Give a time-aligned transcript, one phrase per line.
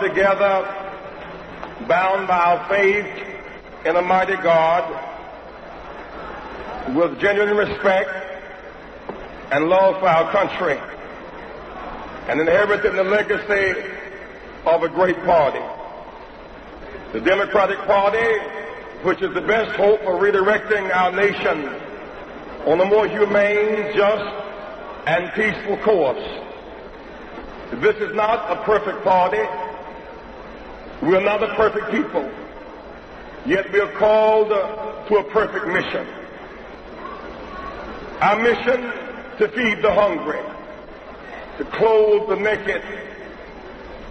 [0.00, 0.64] together,
[1.86, 3.06] bound by our faith
[3.86, 4.84] in a mighty God,
[6.94, 8.10] with genuine respect
[9.52, 10.78] and love for our country,
[12.28, 13.90] and inheriting the legacy
[14.66, 15.60] of a great party.
[17.12, 18.38] The Democratic Party,
[19.02, 21.68] which is the best hope for redirecting our nation
[22.66, 24.24] on a more humane, just,
[25.06, 26.22] and peaceful course.
[27.80, 29.42] This is not a perfect party.
[31.02, 32.30] We are not a perfect people.
[33.46, 36.06] Yet we are called uh, to a perfect mission.
[38.20, 38.82] Our mission
[39.38, 40.40] to feed the hungry,
[41.56, 42.82] to clothe the naked,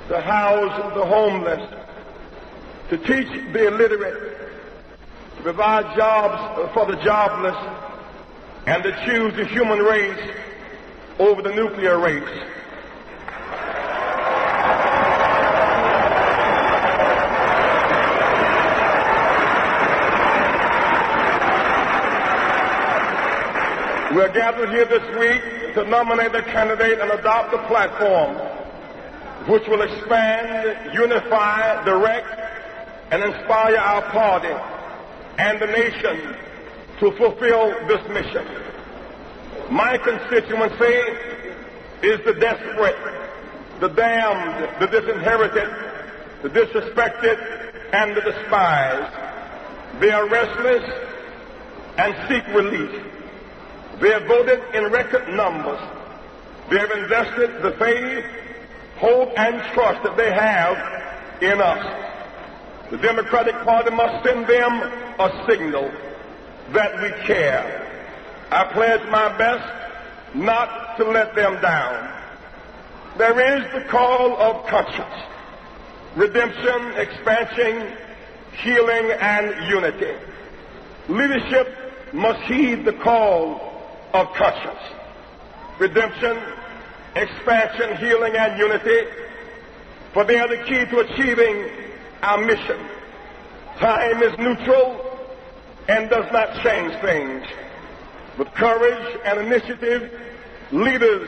[0.07, 1.61] to house the homeless,
[2.89, 4.37] to teach the illiterate,
[5.37, 7.55] to provide jobs for the jobless,
[8.65, 10.31] and to choose the human race
[11.19, 12.43] over the nuclear race.
[24.19, 28.35] We're gathered here this week to nominate a candidate and adopt a platform
[29.47, 32.27] which will expand, unify, direct,
[33.11, 34.53] and inspire our party
[35.37, 36.35] and the nation
[36.99, 38.45] to fulfill this mission.
[39.71, 40.99] My constituency
[42.03, 42.99] is the desperate,
[43.79, 45.69] the damned, the disinherited,
[46.41, 50.01] the disrespected, and the despised.
[50.01, 50.83] They are restless
[51.97, 53.15] and seek relief.
[54.01, 55.79] They have voted in record numbers.
[56.69, 58.25] They have invested the faith,
[58.97, 62.91] hope, and trust that they have in us.
[62.91, 64.73] The Democratic Party must send them
[65.19, 65.91] a signal
[66.71, 67.85] that we care.
[68.51, 72.15] I pledge my best not to let them down.
[73.17, 75.23] There is the call of conscience,
[76.15, 77.97] redemption, expansion,
[78.63, 80.13] healing, and unity.
[81.09, 83.68] Leadership must heed the call
[84.13, 84.79] of conscience.
[85.79, 86.37] Redemption,
[87.15, 89.07] expansion, healing, and unity,
[90.13, 91.69] for they are the key to achieving
[92.21, 92.79] our mission.
[93.77, 95.19] Time is neutral
[95.87, 97.45] and does not change things.
[98.37, 100.11] With courage and initiative,
[100.71, 101.27] leaders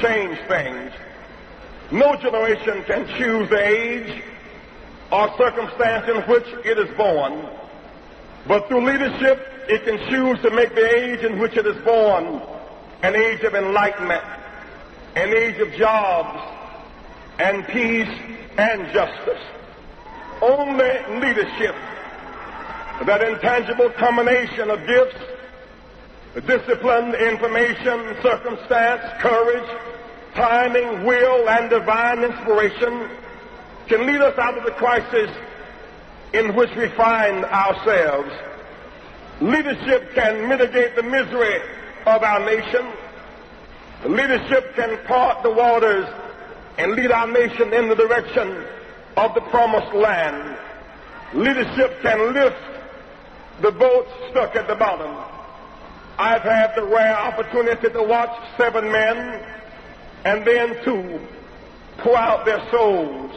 [0.00, 0.92] change things.
[1.90, 4.22] No generation can choose the age
[5.10, 7.48] or circumstance in which it is born.
[8.46, 12.40] But through leadership, it can choose to make the age in which it is born
[13.02, 14.24] an age of enlightenment,
[15.14, 16.40] an age of jobs
[17.38, 18.08] and peace
[18.56, 19.42] and justice.
[20.40, 21.74] Only leadership,
[23.06, 25.20] that intangible combination of gifts,
[26.46, 29.68] discipline, information, circumstance, courage,
[30.34, 33.08] timing, will, and divine inspiration
[33.86, 35.30] can lead us out of the crisis
[36.32, 38.30] in which we find ourselves.
[39.40, 41.60] Leadership can mitigate the misery
[42.06, 42.86] of our nation.
[44.04, 46.06] Leadership can part the waters
[46.76, 48.64] and lead our nation in the direction
[49.16, 50.58] of the promised land.
[51.34, 52.56] Leadership can lift
[53.60, 55.16] the boats stuck at the bottom.
[56.18, 59.44] I've had the rare opportunity to watch seven men
[60.24, 61.20] and then two
[61.98, 63.30] pour out their souls,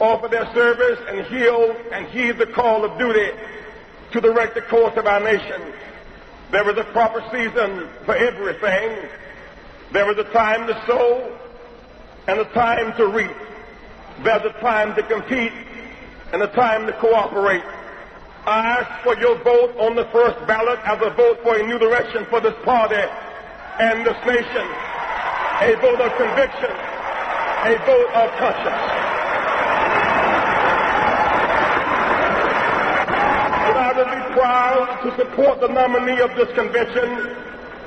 [0.00, 3.30] offer their service, and heal and heed the call of duty
[4.12, 5.72] to direct the course of our nation.
[6.50, 9.08] There is a proper season for everything.
[9.92, 11.38] There is a time to sow
[12.26, 13.36] and a time to reap.
[14.22, 15.52] There's a time to compete
[16.32, 17.62] and a time to cooperate.
[18.46, 21.78] I ask for your vote on the first ballot as a vote for a new
[21.78, 24.66] direction for this party and this nation.
[25.60, 29.09] A vote of conviction, a vote of conscience.
[33.72, 37.36] I will be proud to support the nominee of this convention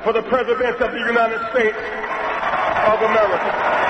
[0.04, 3.83] for the President of the United States of America.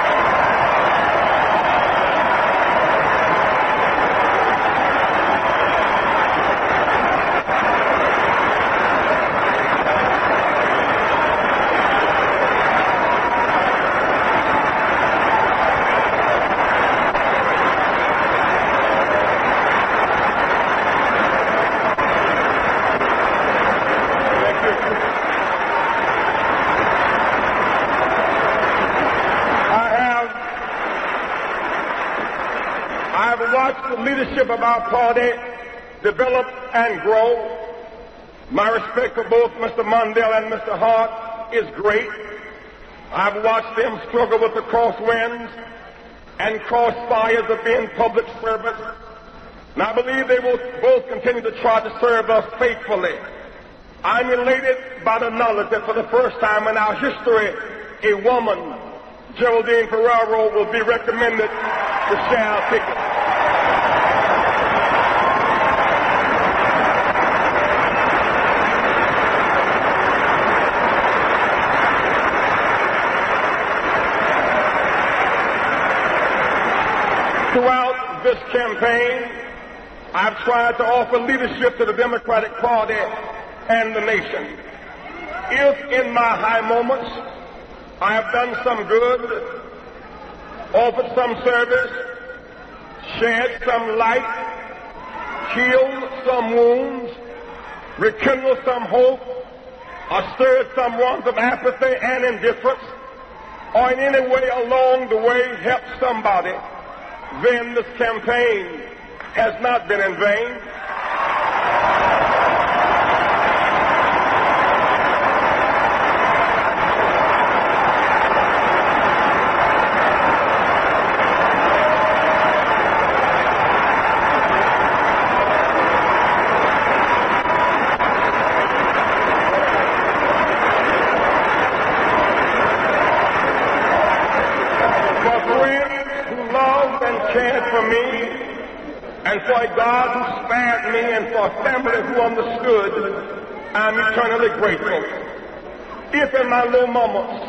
[34.44, 35.32] Leadership of our party
[36.04, 37.60] develop and grow.
[38.52, 39.84] My respect for both Mr.
[39.84, 40.78] Mondale and Mr.
[40.78, 42.10] Hart is great.
[43.12, 45.50] I've watched them struggle with the crosswinds
[46.40, 48.82] and cross fires of being public servants.
[49.76, 53.16] And I believe they will both continue to try to serve us faithfully.
[54.04, 57.54] I'm elated by the knowledge that for the first time in our history,
[58.04, 58.60] a woman,
[59.38, 63.14] Geraldine Ferraro, will be recommended to share ticket.
[77.54, 79.30] Throughout this campaign,
[80.16, 84.60] I've tried to offer leadership to the Democratic Party and the nation.
[85.50, 87.10] If in my high moments
[88.00, 89.22] I have done some good,
[90.76, 91.92] offered some service,
[93.18, 94.22] shed some light,
[95.56, 97.12] healed some wounds,
[97.98, 99.20] rekindled some hope,
[100.12, 102.84] or stirred some ones of apathy and indifference,
[103.74, 106.54] or in any way along the way helped somebody,
[107.42, 108.93] then this campaign
[109.34, 110.60] has not been in vain.
[137.74, 138.63] For me,
[139.26, 144.50] and for a God who spared me, and for a family who understood, I'm eternally
[144.60, 145.04] grateful.
[146.14, 147.44] If in my little moments,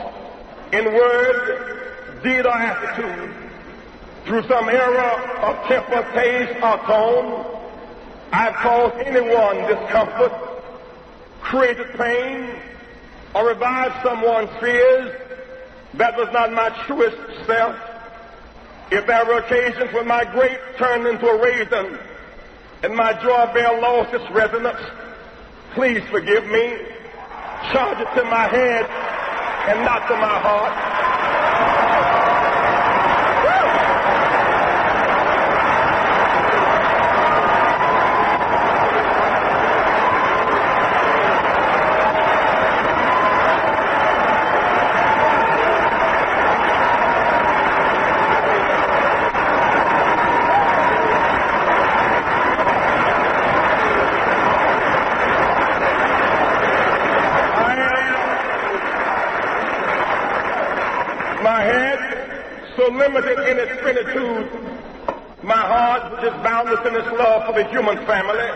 [0.72, 3.34] in word, deed, or attitude,
[4.24, 7.44] through some error of temper, taste, or tone,
[8.32, 10.32] I've caused anyone discomfort,
[11.40, 12.50] created pain,
[13.34, 15.14] or revived someone's fears,
[15.94, 17.16] that was not my truest
[17.46, 17.76] self.
[18.90, 21.98] If there were occasions when my grape turned into a raisin
[22.82, 24.80] and my joy bell lost its resonance,
[25.74, 26.76] please forgive me.
[27.72, 28.84] Charge it to my head
[29.68, 31.74] and not to my heart.
[57.56, 57.74] I
[61.38, 61.98] am my head
[62.76, 64.48] so limited in its finitude,
[65.42, 68.50] my heart which is boundless in its love for the human family.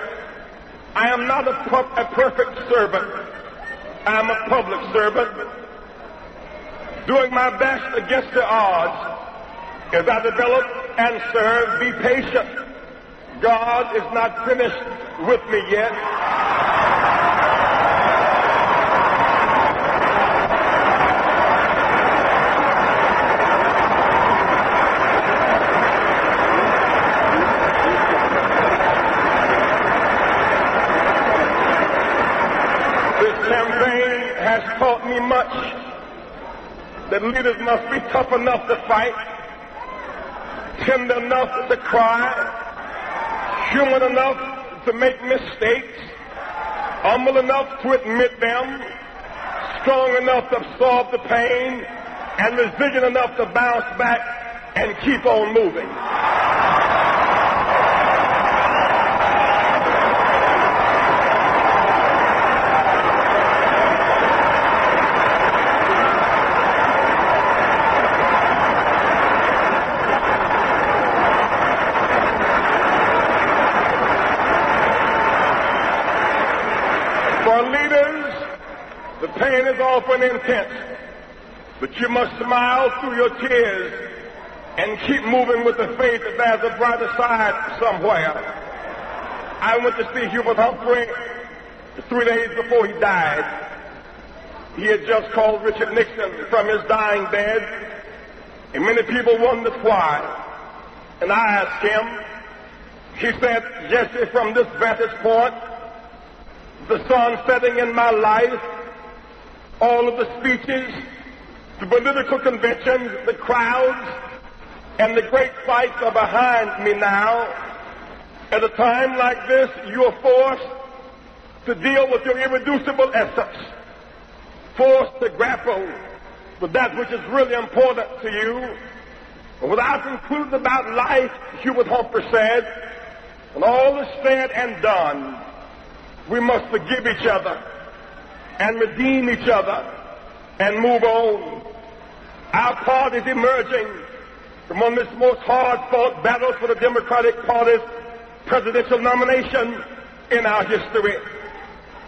[0.95, 3.07] I am not a, pu- a perfect servant.
[4.07, 5.31] I am a public servant,
[7.07, 10.67] doing my best against the odds as I develop
[10.99, 11.79] and serve.
[11.79, 12.49] Be patient.
[13.41, 14.77] God is not finished
[15.21, 15.93] with me yet.
[33.21, 35.21] This campaign has taught me
[35.55, 37.11] much.
[37.11, 39.15] That leaders must be tough enough to fight,
[40.85, 42.31] tender enough to cry,
[43.73, 45.99] human enough to make mistakes,
[47.03, 48.83] humble enough to admit them,
[49.81, 51.85] strong enough to absorb the pain,
[52.39, 54.21] and resilient enough to bounce back
[54.77, 55.89] and keep on moving.
[77.45, 78.35] For leaders,
[79.21, 79.29] the
[80.11, 80.99] is often
[81.81, 84.11] but you must smile through your tears
[84.79, 88.35] and keep moving with the faith that there's a brighter side somewhere.
[89.61, 91.07] I went to see Hubert Humphrey
[92.09, 93.67] three days before he died.
[94.77, 98.03] He had just called Richard Nixon from his dying bed,
[98.75, 100.45] and many people wondered why.
[101.21, 102.25] And I asked him,
[103.19, 105.55] he said, Jesse, from this vantage point,
[106.87, 108.78] the sun setting in my life,
[109.81, 110.93] all of the speeches,
[111.81, 114.09] the political conventions, the crowds,
[114.99, 117.45] and the great fights are behind me now.
[118.51, 120.69] At a time like this, you are forced
[121.67, 123.57] to deal with your irreducible essence,
[124.77, 125.87] forced to grapple
[126.61, 128.77] with that which is really important to you.
[129.61, 131.31] What I concluded about life,
[131.61, 132.65] Hubert Humphrey said,
[133.55, 135.39] when all is said and done,
[136.29, 137.63] we must forgive each other
[138.59, 139.85] and redeem each other
[140.59, 141.63] and move on.
[142.53, 143.89] Our party is emerging
[144.67, 147.81] from one of the most hard-fought battles for the Democratic Party's
[148.47, 149.83] presidential nomination
[150.31, 151.17] in our history.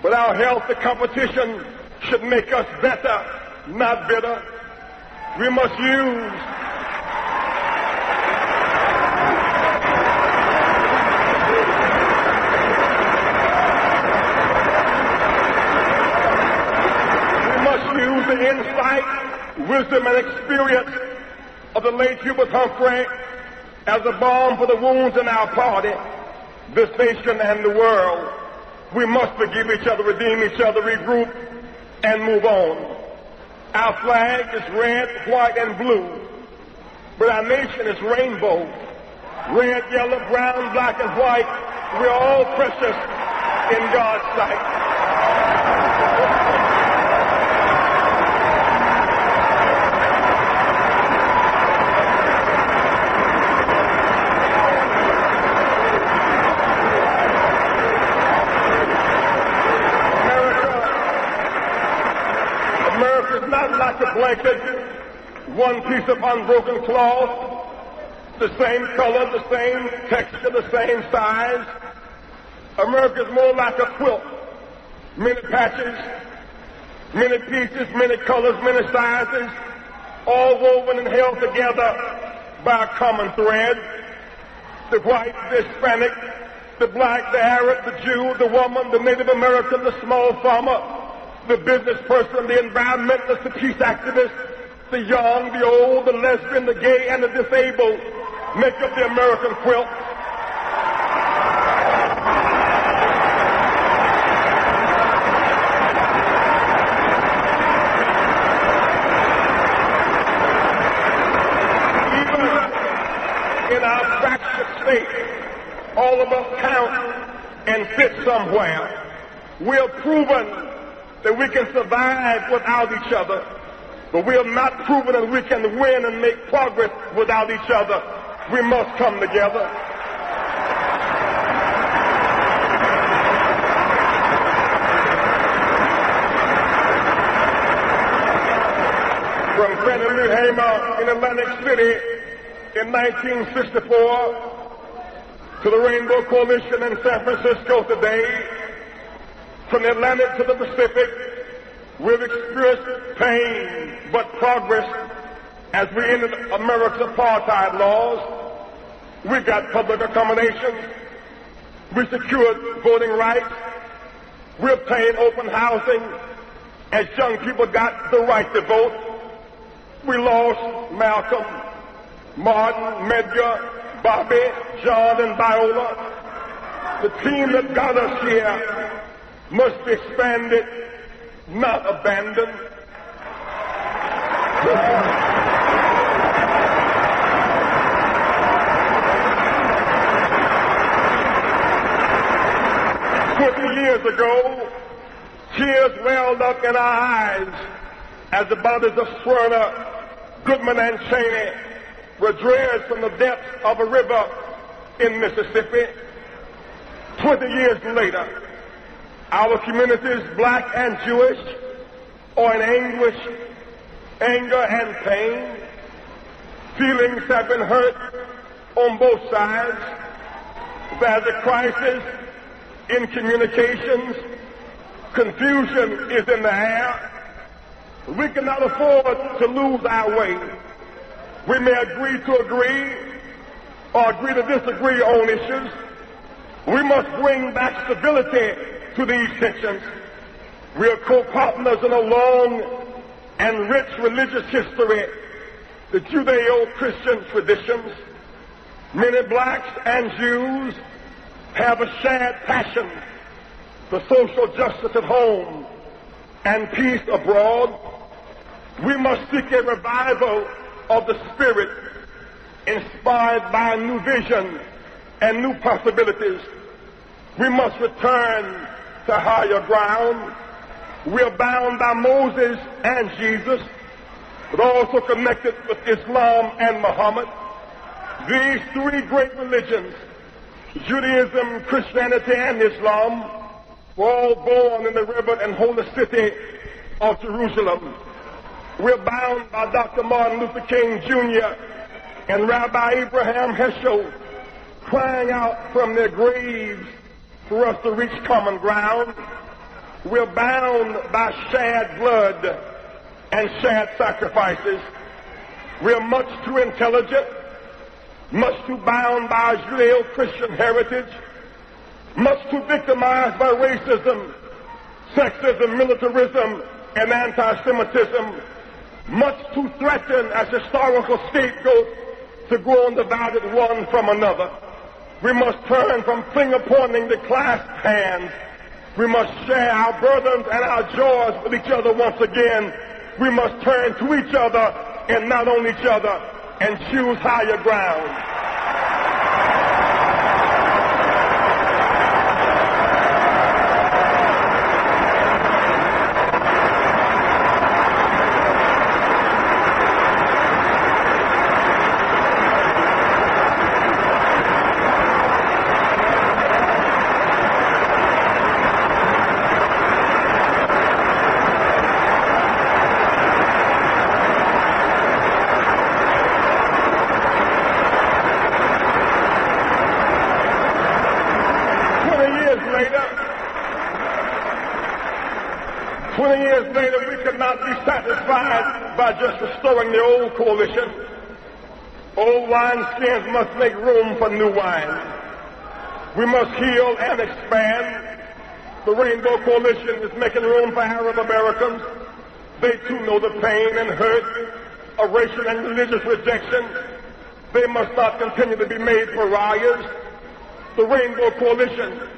[0.03, 1.65] But our healthy competition
[2.05, 3.25] should make us better,
[3.69, 4.43] not bitter.
[5.39, 6.33] We must use
[17.47, 20.91] we must use the insight, wisdom, and experience
[21.75, 23.05] of the late Hubert Humphrey
[23.87, 25.93] as a balm for the wounds in our party,
[26.75, 28.33] this nation, and the world.
[28.95, 31.35] We must forgive each other, redeem each other, regroup,
[32.05, 32.97] and move on.
[33.75, 36.27] Our flag is red, white, and blue,
[37.19, 38.65] but our nation is rainbow.
[39.53, 41.47] Red, yellow, brown, black, and white.
[41.99, 42.97] We're all precious
[43.75, 44.81] in God's sight.
[60.21, 60.69] America,
[62.97, 67.67] America is not like a blanket, one piece of unbroken cloth,
[68.39, 71.67] the same color, the same texture, the same size.
[72.79, 74.23] America is more like a quilt,
[75.17, 75.99] many patches,
[77.15, 79.51] many pieces, many colors, many sizes,
[80.27, 82.31] all woven and held together
[82.65, 83.77] by a common thread.
[84.91, 86.13] The white, the Hispanic,
[86.79, 90.90] the black, the Arab, the Jew, the woman, the Native American, the small farmer,
[91.49, 94.33] the business person, the environmentalist, the peace activist,
[94.91, 97.99] the young, the old, the lesbian, the gay, and the disabled
[98.57, 99.87] make up the American quilt.
[112.21, 112.47] Even
[113.77, 118.97] in our fractured state, all of us count and fit somewhere.
[119.61, 120.70] We're proven
[121.23, 123.45] that we can survive without each other,
[124.13, 128.03] but we have not proven that we can win and make progress without each other.
[128.53, 129.69] We must come together.
[139.57, 141.93] From Fannie Lou Hamer in Atlantic City
[142.81, 144.51] in 1964
[145.63, 148.25] to the Rainbow Coalition in San Francisco today,
[149.71, 151.09] from the Atlantic to the Pacific,
[152.01, 154.85] we've experienced pain but progress
[155.73, 158.19] as we ended America's apartheid laws.
[159.25, 160.93] We got public accommodations.
[161.95, 163.53] We secured voting rights.
[164.61, 166.03] We obtained open housing
[166.91, 168.93] as young people got the right to vote.
[170.05, 171.45] We lost Malcolm,
[172.37, 174.41] Martin, Medgar, Bobby,
[174.83, 176.17] John, and Viola.
[177.03, 179.01] The team that got us here
[179.51, 180.65] must be expanded,
[181.49, 182.53] not abandoned.
[193.39, 194.71] Fifty years ago,
[195.57, 197.67] tears welled up in our eyes
[198.33, 201.51] as the bodies of Schwerner, Goodman, and Cheney
[202.21, 204.31] were dredged from the depths of a river
[205.01, 205.91] in Mississippi.
[207.19, 208.50] Twenty years later,
[209.33, 211.39] our communities, black and Jewish,
[212.37, 213.17] are in anguish,
[214.21, 215.57] anger, and pain.
[216.77, 218.29] Feelings have been hurt
[218.77, 219.79] on both sides.
[220.99, 222.03] There's a crisis
[222.89, 224.17] in communications.
[225.13, 227.11] Confusion is in the air.
[228.09, 230.39] We cannot afford to lose our way.
[231.49, 232.95] We may agree to agree
[233.95, 235.73] or agree to disagree on issues.
[236.67, 239.83] We must bring back stability to these tensions.
[240.79, 242.63] We are co-partners in a long
[243.39, 245.05] and rich religious history,
[245.93, 247.93] the Judeo-Christian traditions.
[248.95, 250.75] Many blacks and Jews
[251.55, 252.91] have a shared passion
[253.89, 255.67] for social justice at home
[256.45, 257.79] and peace abroad.
[258.85, 260.47] We must seek a revival
[260.89, 261.93] of the spirit
[262.67, 264.61] inspired by new vision
[265.21, 266.41] and new possibilities.
[267.39, 268.69] We must return
[269.11, 270.33] to higher ground.
[271.05, 273.61] We are bound by Moses and Jesus,
[274.53, 277.27] but also connected with Islam and Muhammad.
[278.29, 279.97] These three great religions,
[280.87, 283.29] Judaism, Christianity, and Islam,
[283.97, 286.33] were all born in the reverent and holy city
[287.01, 287.93] of Jerusalem.
[288.79, 290.05] We're bound by Dr.
[290.05, 291.57] Martin Luther King Jr.
[292.29, 294.13] and Rabbi Abraham Heschel
[294.83, 296.87] crying out from their graves
[297.51, 299.13] for us to reach common ground.
[300.05, 302.59] We're bound by shared blood
[303.33, 304.81] and shared sacrifices.
[305.83, 307.27] We're much too intelligent,
[308.31, 311.13] much too bound by our Judeo-Christian heritage,
[312.17, 314.33] much too victimized by racism,
[315.15, 316.63] sexism, militarism,
[316.95, 318.41] and anti-Semitism,
[319.09, 321.99] much too threatened as historical scapegoats
[322.49, 324.51] to grow undivided one from another.
[325.23, 328.31] We must turn from finger pointing to clasped hands.
[328.97, 332.73] We must share our burdens and our joys with each other once again.
[333.21, 334.75] We must turn to each other
[335.11, 336.17] and not on each other
[336.61, 338.27] and choose higher ground.
[372.11, 373.05] Twenty years later,
[376.17, 380.89] twenty years later, we could not be satisfied by just restoring the old coalition.
[382.17, 385.17] Old wineskins must make room for new wine.
[386.17, 388.19] We must heal and expand.
[388.85, 391.83] The Rainbow Coalition is making room for Arab Americans.
[392.61, 394.55] They too know the pain and hurt
[394.99, 396.69] of racial and religious rejection.
[397.53, 399.85] They must not continue to be made pariahs.
[400.77, 402.09] The Rainbow Coalition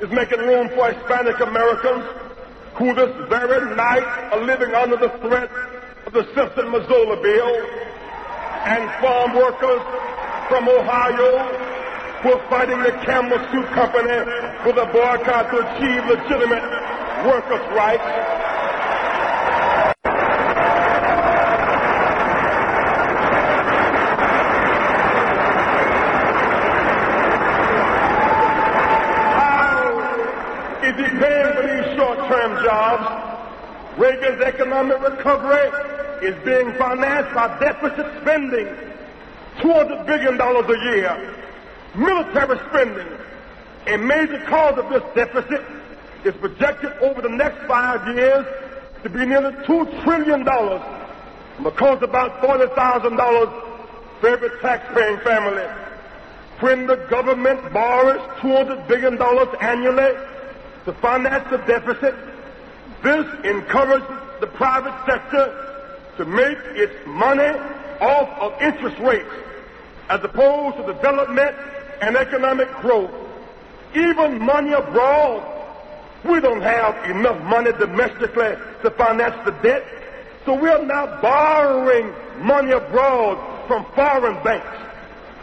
[0.00, 2.25] is making room for Hispanic Americans
[2.76, 5.50] who this very night are living under the threat
[6.06, 7.86] of the Simpson Mazzoli bill
[8.66, 9.80] and farm workers
[10.48, 11.66] from Ohio
[12.22, 14.18] who are fighting the Campbell Soup Company
[14.66, 16.64] with a boycott to achieve legitimate
[17.24, 18.02] workers' rights.
[29.36, 29.96] How
[30.82, 33.06] is he paying for these short-term jobs?
[33.96, 35.70] Reagan's economic recovery
[36.26, 38.66] is being financed by deficit spending,
[39.58, 41.34] $200 billion a year.
[41.94, 43.08] Military spending,
[43.86, 45.64] a major cause of this deficit,
[46.24, 48.44] is projected over the next five years
[49.04, 50.42] to be nearly $2 trillion,
[51.62, 55.66] because about $40,000 for every tax-paying family.
[56.60, 59.14] When the government borrows $200 billion
[59.60, 60.18] annually
[60.84, 62.14] to finance the deficit,
[63.02, 64.08] this encourages
[64.40, 65.66] the private sector
[66.16, 67.58] to make its money
[68.00, 69.30] off of interest rates
[70.08, 71.54] as opposed to development
[72.00, 73.10] and economic growth.
[73.94, 75.42] Even money abroad,
[76.24, 79.84] we don't have enough money domestically to finance the debt,
[80.44, 84.78] so we're now borrowing money abroad from foreign banks,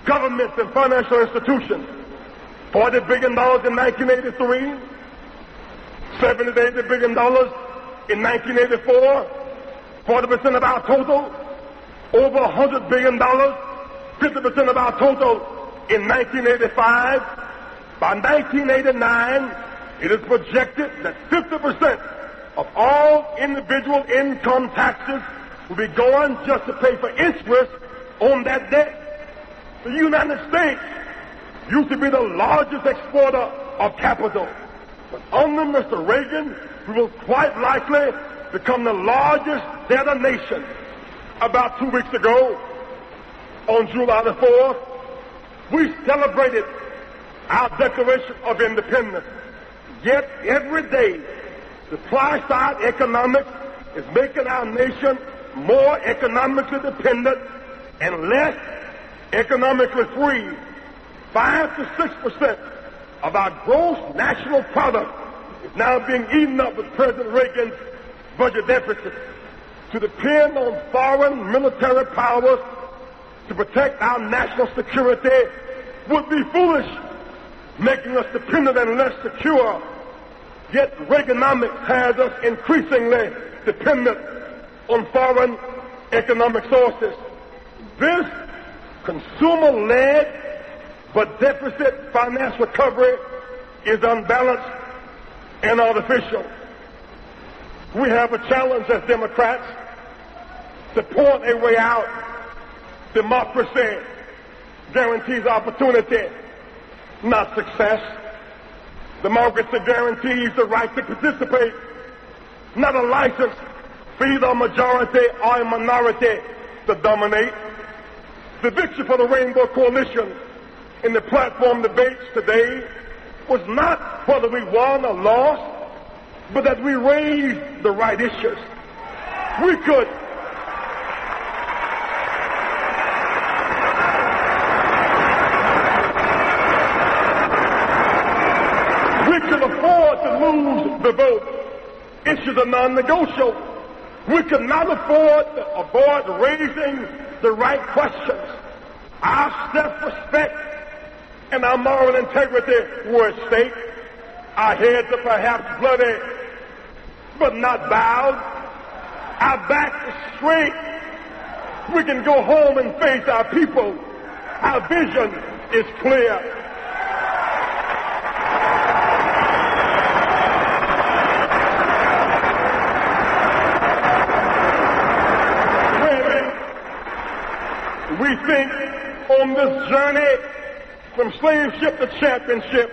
[0.06, 1.88] governments, and financial institutions.
[2.72, 4.93] $40 billion in 1983,
[6.20, 6.54] $70
[6.88, 7.12] billion
[8.10, 9.28] in 1984,
[10.06, 11.32] 40% of our total,
[12.14, 15.42] over $100 billion, 50% of our total
[15.90, 17.22] in 1985.
[18.00, 19.56] By 1989,
[20.02, 22.00] it is projected that 50%
[22.58, 25.22] of all individual income taxes
[25.70, 27.72] will be going just to pay for interest
[28.20, 29.00] on that debt.
[29.84, 30.82] The United States
[31.70, 33.38] used to be the largest exporter
[33.80, 34.48] of capital.
[35.14, 36.08] But under Mr.
[36.08, 36.56] Reagan,
[36.88, 38.10] we will quite likely
[38.52, 40.66] become the largest debtor nation.
[41.40, 42.60] About two weeks ago,
[43.68, 46.66] on July the 4th, we celebrated
[47.48, 49.26] our Declaration of Independence.
[50.04, 51.22] Yet every day,
[51.92, 53.50] supply side economics
[53.96, 55.20] is making our nation
[55.58, 57.38] more economically dependent
[58.02, 58.58] and less
[59.32, 60.58] economically free.
[61.34, 62.73] Five to six percent
[63.24, 65.10] of our gross national product
[65.66, 67.74] is now being eaten up with President Reagan's
[68.38, 69.14] budget deficit.
[69.94, 72.60] To depend on foreign military powers
[73.48, 75.50] to protect our national security
[76.10, 76.90] would be foolish,
[77.80, 79.82] making us dependent and less secure.
[80.74, 83.30] Yet Reaganomics has us increasingly
[83.66, 84.18] dependent
[84.90, 85.58] on foreign
[86.12, 87.16] economic sources.
[88.00, 88.26] This
[89.06, 90.53] consumer-led
[91.14, 93.16] but deficit finance recovery
[93.86, 94.70] is unbalanced
[95.62, 96.44] and artificial.
[97.96, 99.64] We have a challenge as Democrats
[100.96, 102.08] to point a way out.
[103.14, 104.04] Democracy
[104.94, 106.34] guarantees opportunity,
[107.24, 108.02] not success.
[109.22, 111.74] Democracy guarantees the right to participate,
[112.76, 113.54] not a license
[114.18, 116.42] for either a majority or a minority
[116.88, 117.54] to dominate.
[118.64, 120.34] The victory for the Rainbow Coalition
[121.04, 122.88] in the platform debates today
[123.50, 125.70] was not whether we won or lost,
[126.54, 128.58] but that we raised the right issues.
[129.62, 130.08] We could
[139.30, 141.50] we could afford to lose the vote.
[142.26, 143.70] Issues are non-negotiable.
[144.30, 147.06] We could not afford to avoid raising
[147.42, 148.40] the right questions.
[149.22, 150.74] Our self-respect
[151.54, 153.74] and our moral integrity were at stake.
[154.56, 156.18] Our heads are perhaps bloody,
[157.38, 158.34] but not bowed.
[159.40, 161.96] Our backs are straight.
[161.96, 163.96] We can go home and face our people.
[164.62, 165.30] Our vision
[165.74, 166.60] is clear.
[178.20, 178.72] We think
[179.30, 180.54] on this journey
[181.16, 182.92] from slave ship to championship,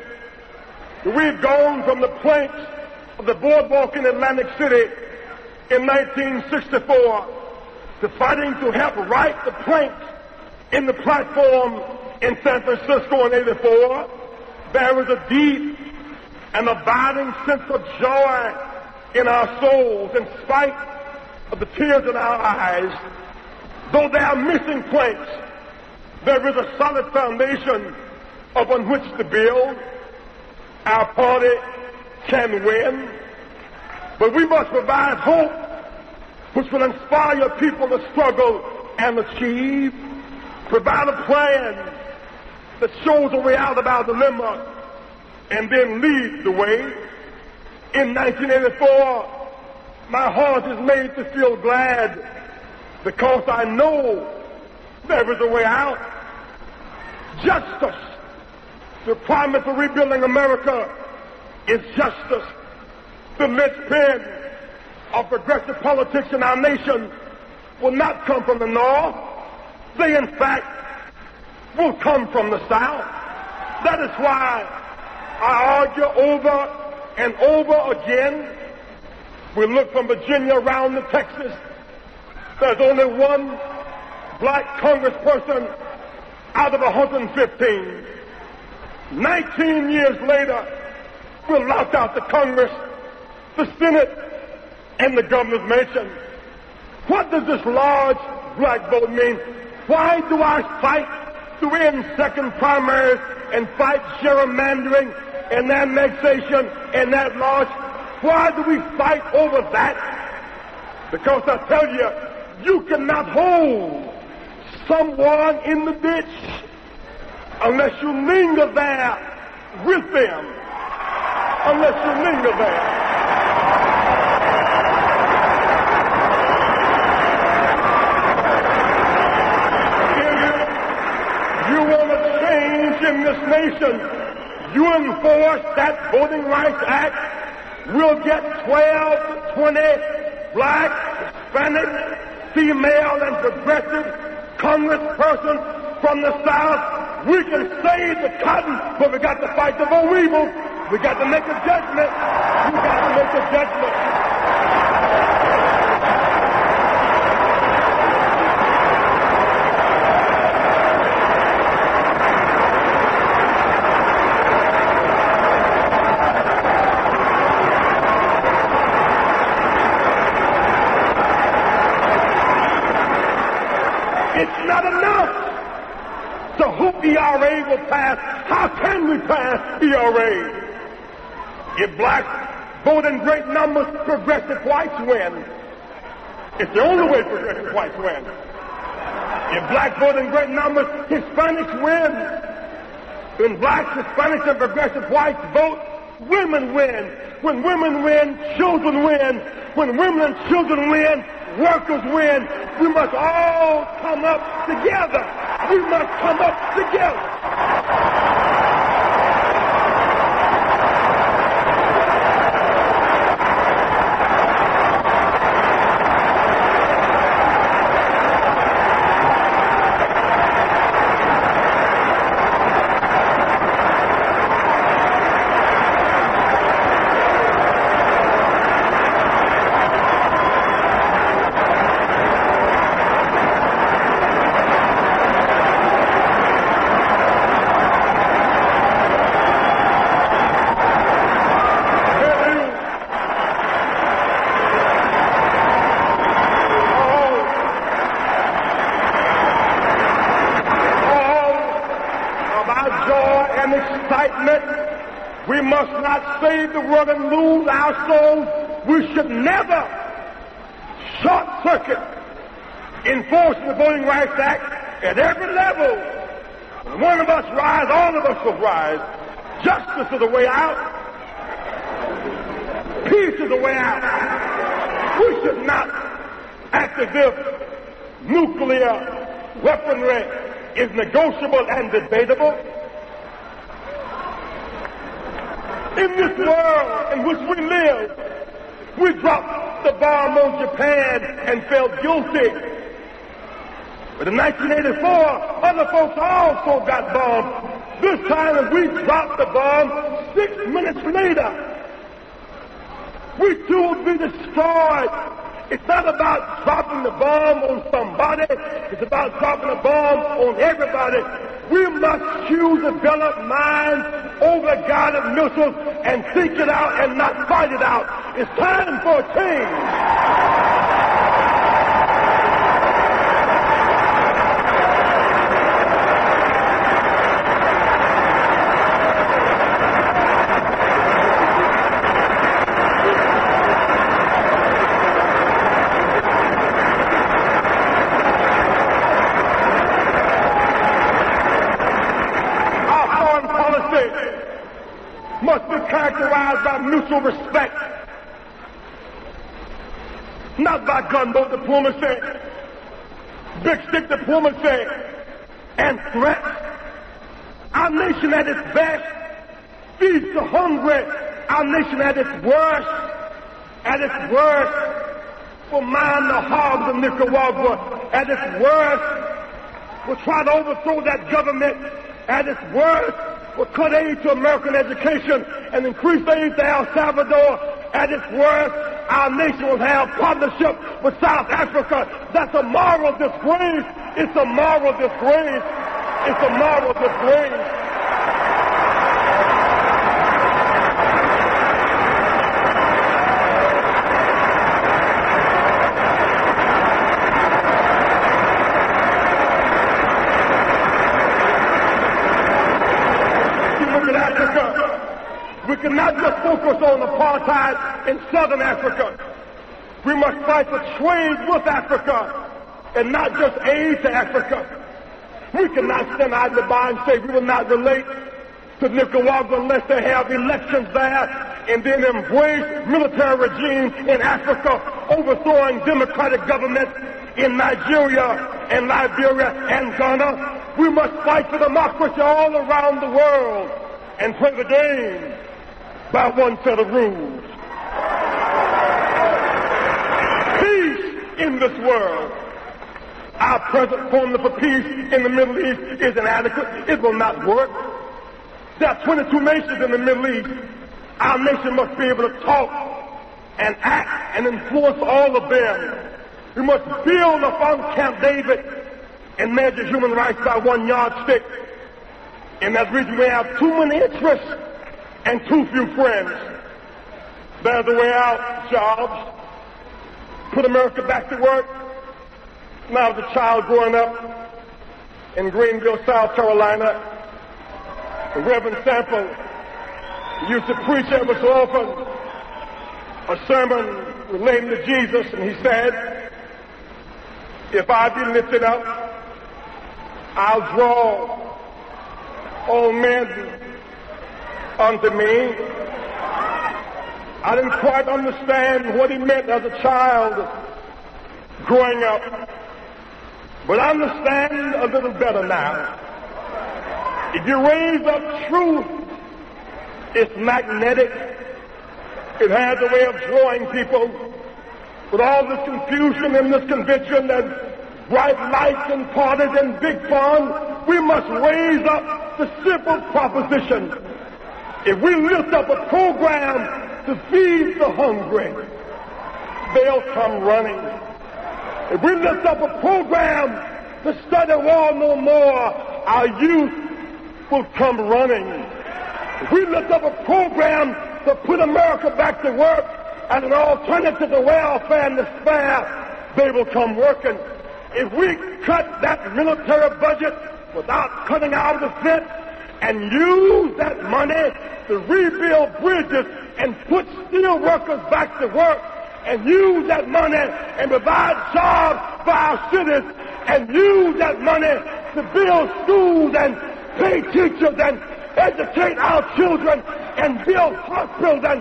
[1.04, 2.59] we've gone from the planks
[3.18, 4.90] of the boardwalk in Atlantic City
[5.70, 7.26] in 1964
[8.00, 10.04] to fighting to help right the planks
[10.72, 11.83] in the platform
[12.22, 14.11] in San Francisco in 84.
[14.72, 15.78] There is a deep
[16.54, 18.54] and abiding sense of joy
[19.14, 20.88] in our souls in spite
[21.52, 22.92] of the tears in our eyes
[23.92, 25.28] Though there are missing planks,
[26.24, 27.94] there is a solid foundation
[28.56, 29.76] upon which to build.
[30.86, 31.50] Our party
[32.26, 33.10] can win,
[34.18, 35.52] but we must provide hope
[36.54, 38.64] which will inspire people to struggle
[38.98, 39.94] and achieve.
[40.68, 41.92] Provide a plan
[42.80, 44.66] that shows a way out of our dilemma
[45.50, 46.80] and then lead the way.
[47.92, 49.40] In 1984,
[50.10, 52.24] my heart is made to feel glad
[53.04, 54.28] because I know
[55.08, 55.98] there is a way out.
[57.42, 58.10] Justice.
[59.11, 60.88] The promise of rebuilding America
[61.66, 62.46] is justice.
[63.38, 64.25] The linchpin
[65.12, 67.11] of progressive politics in our nation
[67.83, 69.16] will not come from the North.
[69.99, 70.64] They, in fact,
[71.77, 73.05] will come from the South.
[73.83, 74.62] That is why
[75.40, 78.49] I argue over and over again.
[79.57, 81.53] We look from Virginia around to Texas
[82.61, 83.59] there's only one
[84.38, 85.75] black congressperson
[86.55, 88.19] out of 115.
[89.12, 90.66] 19 years later,
[91.49, 92.70] we'll locked out the Congress,
[93.57, 94.11] the Senate,
[94.99, 96.09] and the governor's mansion.
[97.09, 98.18] What does this large
[98.57, 99.37] black vote mean?
[99.87, 103.20] Why do I fight to win second primaries
[103.53, 105.12] and fight gerrymandering
[105.51, 107.68] and annexation and that large?
[108.23, 111.11] Why do we fight over that?
[111.11, 112.09] Because I tell you,
[112.64, 114.14] you cannot hold
[114.87, 116.69] someone in the ditch
[117.62, 119.18] unless you linger there
[119.85, 120.44] with them.
[121.62, 123.01] Unless you linger there.
[131.61, 133.94] If you want a change in this nation,
[134.75, 139.81] you enforce that Voting Rights Act, we'll get 12 to 20
[140.55, 140.90] black,
[141.53, 144.07] Hispanic, female and progressive
[144.59, 146.99] congressperson from the South.
[147.26, 150.46] We can save the cotton, but we got to fight the boll weevil.
[150.90, 152.09] We got to make a judgment.
[152.09, 154.20] We got to make a judgment.
[177.02, 178.16] ERA will pass.
[178.48, 180.61] How can we pass ERA?
[181.79, 185.44] If blacks vote in great numbers, progressive whites win.
[186.59, 188.24] It's the only way progressive whites win.
[189.50, 192.12] If blacks vote in great numbers, Hispanics win.
[193.38, 195.81] When blacks, Hispanics, and progressive whites vote,
[196.29, 197.07] women win.
[197.42, 199.40] When women win, children win.
[199.74, 201.24] When women and children win,
[201.59, 202.46] workers win.
[202.81, 205.24] We must all come up together
[205.70, 208.40] We must come up together.
[255.50, 258.46] We must not save the world and lose our souls.
[258.87, 259.83] We should never
[261.22, 261.98] short circuit
[264.00, 265.96] Voting Rights Act at every level.
[267.00, 269.00] One of us rise, all of us will rise.
[269.64, 270.96] Justice is the way out.
[273.04, 275.18] Peace is the way out.
[275.20, 275.88] We should not
[276.72, 280.24] act as if nuclear weaponry
[280.76, 282.56] is negotiable and debatable.
[285.98, 288.10] in this world in which we live,
[288.98, 292.69] we dropped the bomb on Japan and felt guilty.
[294.20, 298.04] But in 1984, other folks also got bombed.
[298.04, 299.88] This time, if we dropped the bomb
[300.37, 301.48] six minutes later.
[303.40, 305.09] We too will be destroyed.
[305.72, 308.44] It's not about dropping the bomb on somebody.
[308.92, 311.24] It's about dropping a bomb on everybody.
[311.72, 314.04] We must choose develop minds
[314.42, 318.04] over guided missiles and think it out and not fight it out.
[318.37, 320.40] It's time for change.
[345.90, 347.74] characterized by mutual respect,
[350.59, 352.20] not by gunboat diplomacy,
[353.62, 354.85] big stick diplomacy,
[355.78, 356.66] and threats.
[357.72, 361.04] Our nation at its best feeds the hungry.
[361.48, 362.88] Our nation at its worst,
[363.85, 368.09] at its worst, will mine the hogs of Nicaragua.
[368.12, 371.76] At its worst, will try to overthrow that government.
[372.26, 377.61] At its worst, will cut aid to American education and increase aid to El Salvador.
[377.94, 382.07] At its worst, our nation will have partnership with South Africa.
[382.33, 383.87] That's a moral disgrace.
[384.16, 385.66] It's a moral disgrace.
[386.31, 387.77] It's a moral disgrace.
[405.68, 409.16] We cannot just focus on apartheid in southern Africa.
[410.04, 412.50] We must fight for trade with Africa
[412.96, 414.76] and not just aid to Africa.
[415.54, 418.04] We cannot stand idly by and say we will not relate
[418.80, 425.78] to Nicaragua unless they have elections there and then embrace military regimes in Africa, overthrowing
[425.84, 426.92] democratic governments
[427.36, 428.26] in Nigeria
[428.70, 430.74] and Liberia and Ghana.
[430.78, 433.70] We must fight for democracy all around the world
[434.18, 435.34] and play the game
[436.12, 437.44] by one set of rules.
[440.60, 442.33] Peace in this world.
[443.35, 446.90] Our present formula for peace in the Middle East is inadequate.
[446.90, 447.70] It will not work.
[448.79, 450.50] There are 22 nations in the Middle East.
[451.20, 452.70] Our nation must be able to talk
[453.59, 456.11] and act and influence all of them.
[456.57, 458.64] We must build upon Camp David
[459.38, 461.42] and measure human rights by one yardstick.
[462.61, 464.53] In that region, we have too many interests
[465.24, 466.31] and too few friends.
[467.62, 469.39] There's a way out, jobs.
[470.52, 471.66] Put America back to work.
[472.88, 474.52] When I was a child growing up
[475.36, 477.00] in Greenville, South Carolina,
[478.34, 479.28] the Reverend Sample
[480.48, 482.10] used to preach ever so often
[483.30, 483.86] a sermon
[484.32, 486.32] relating to Jesus, and he said,
[487.72, 488.82] If I be lifted up,
[490.34, 491.56] I'll draw
[492.68, 493.28] all men
[494.80, 495.54] unto me.
[497.42, 500.46] I didn't quite understand what he meant as a child
[501.64, 502.50] growing up.
[503.66, 505.98] But I understand a little better now.
[507.35, 508.87] If you raise up truth,
[510.14, 511.11] it's magnetic.
[512.40, 514.35] It has a way of drawing people.
[515.11, 520.87] With all this confusion and this conviction that bright lights and parties and big fun,
[520.87, 523.94] we must raise up the simple proposition.
[524.85, 528.55] If we lift up a program to feed the hungry,
[529.75, 530.79] they'll come running.
[531.90, 533.51] If we lift up a program
[534.05, 535.75] to study war no more,
[536.07, 536.73] our youth
[537.51, 538.46] will come running.
[539.42, 540.94] If we lift up a program
[541.25, 542.85] to put America back to work
[543.29, 547.37] as an alternative to welfare and despair, they will come working.
[547.92, 550.35] If we cut that military budget
[550.77, 552.31] without cutting out the defense
[552.83, 554.55] and use that money
[554.87, 556.27] to rebuild bridges
[556.61, 558.81] and put steel workers back to work
[559.25, 563.14] and use that money and provide jobs for our citizens
[563.46, 564.77] and use that money
[565.14, 566.57] to build schools and
[567.01, 567.96] pay teachers and
[568.37, 569.81] educate our children
[570.20, 571.61] and build hospitals and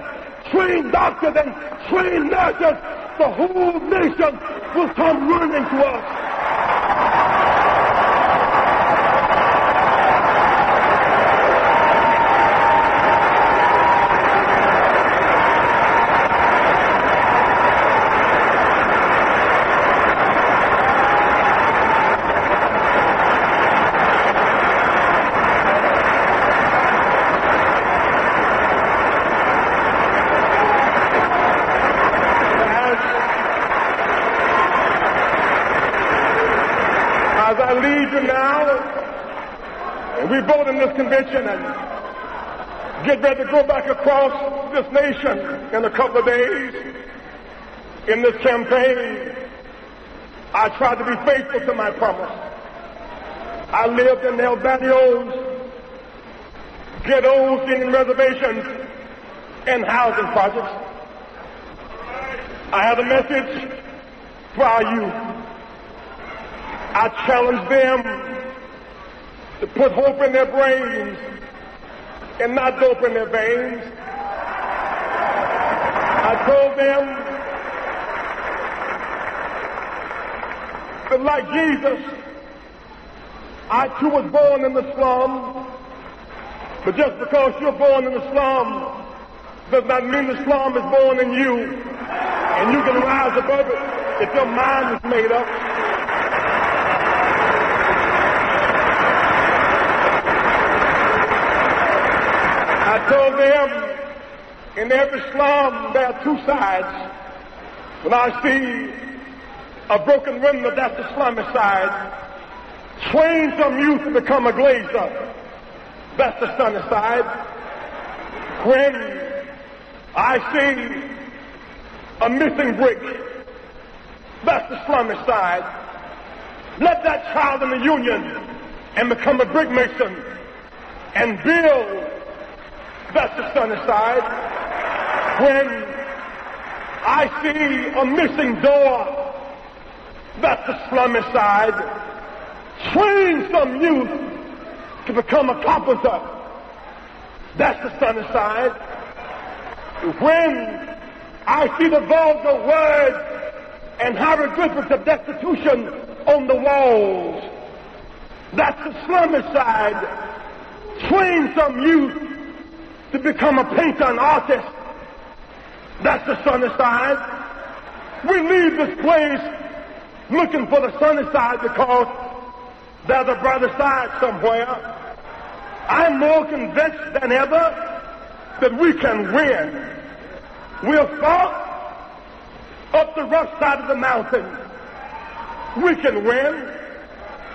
[0.51, 1.53] train doctors and
[1.87, 2.77] train nurses,
[3.19, 4.33] the whole nation
[4.75, 6.29] will come running to us.
[37.49, 38.61] as I lead you now,
[40.18, 45.39] and we vote in this convention and get ready to go back across this nation
[45.73, 46.89] in a couple of days
[48.09, 49.35] in this campaign,
[50.53, 52.31] I tried to be faithful to my promise.
[53.71, 55.33] I lived in the El Barrios,
[57.05, 58.65] ghettos, Indian reservations,
[59.67, 60.73] and housing projects.
[62.73, 63.71] I have a message
[64.55, 65.13] for our youth.
[66.95, 68.38] I challenge them
[69.59, 71.17] to put hope in their brains
[72.41, 73.83] and not dope in their veins.
[76.21, 77.07] I told them
[81.09, 81.99] that like Jesus,
[83.69, 85.67] I too was born in the slum,
[86.85, 89.05] but just because you're born in the slum
[89.71, 94.23] does not mean the slum is born in you, and you can rise above it
[94.23, 95.98] if your mind is made up.
[103.09, 103.99] Told them
[104.77, 107.11] in every slum there are two sides.
[108.03, 108.93] When I see
[109.89, 112.13] a broken window, that's the slummy side.
[113.11, 115.33] Train some youth to become a glazer.
[116.17, 117.25] That's the sunny side.
[118.65, 118.93] When
[120.15, 121.15] I see
[122.21, 122.99] a missing brick,
[124.45, 125.63] that's the slummy side.
[126.79, 128.23] Let that child in the union
[128.95, 130.23] and become a brick mason
[131.15, 132.09] and build
[133.13, 134.23] that's the sunny side.
[135.41, 135.67] When
[137.05, 139.19] I see a missing door,
[140.41, 141.73] that's the slummy side.
[142.93, 144.09] Train some youth
[145.07, 146.19] to become a carpenter.
[147.57, 148.73] That's the sunny side.
[150.21, 150.97] When
[151.47, 153.17] I see the vulgar words
[154.01, 155.87] and hieroglyphics of destitution
[156.27, 157.43] on the walls,
[158.53, 160.27] that's the slummy side.
[161.09, 162.28] Train some youth
[163.11, 164.67] to become a painter, an artist.
[166.03, 167.17] That's the sunny side.
[168.29, 169.41] We leave this place
[170.29, 172.07] looking for the sunny side because
[173.07, 174.67] there's a brighter side somewhere.
[175.89, 177.87] I'm more convinced than ever
[178.61, 179.95] that we can win.
[180.83, 181.65] We'll fought
[182.93, 184.45] up the rough side of the mountain.
[185.83, 186.75] We can win.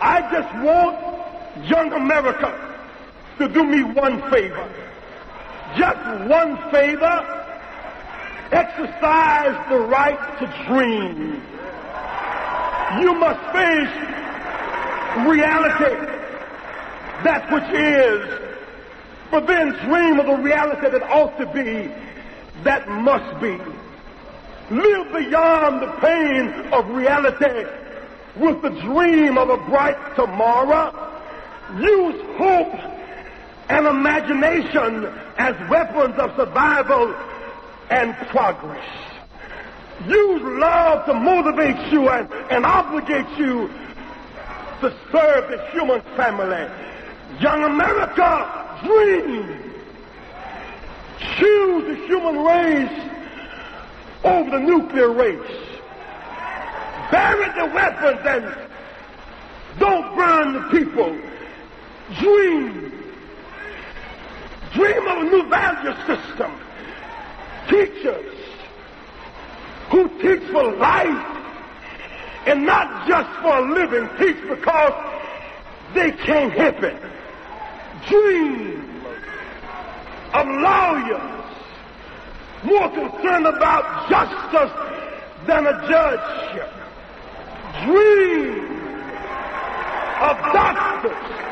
[0.00, 2.74] I just want young America
[3.38, 4.83] to do me one favor
[5.76, 7.40] just one favor.
[8.52, 11.42] Exercise the right to dream.
[13.00, 14.14] You must face
[15.26, 15.94] reality,
[17.24, 18.40] that which is,
[19.30, 21.92] but then dream of the reality that ought to be,
[22.62, 23.58] that must be.
[24.70, 27.68] Live beyond the pain of reality
[28.36, 30.92] with the dream of a bright tomorrow.
[31.78, 32.93] Use hope
[33.68, 35.06] and imagination
[35.38, 37.14] as weapons of survival
[37.90, 38.86] and progress.
[40.06, 43.68] Use love to motivate you and, and obligate you
[44.80, 46.70] to serve the human family.
[47.40, 49.72] Young America, dream.
[51.38, 53.10] Choose the human race
[54.24, 55.56] over the nuclear race.
[57.10, 58.68] Bury the weapons and
[59.78, 61.16] don't burn the people.
[62.20, 63.03] Dream.
[64.74, 66.50] Dream of a new value system.
[67.68, 68.34] Teachers
[69.90, 71.34] who teach for life
[72.46, 74.08] and not just for a living.
[74.18, 74.92] Teach because
[75.94, 77.00] they can't help it.
[78.08, 79.00] Dream
[80.34, 81.44] of lawyers
[82.64, 84.72] more concerned about justice
[85.46, 86.30] than a judge.
[87.86, 88.64] Dream
[90.20, 91.44] of doctors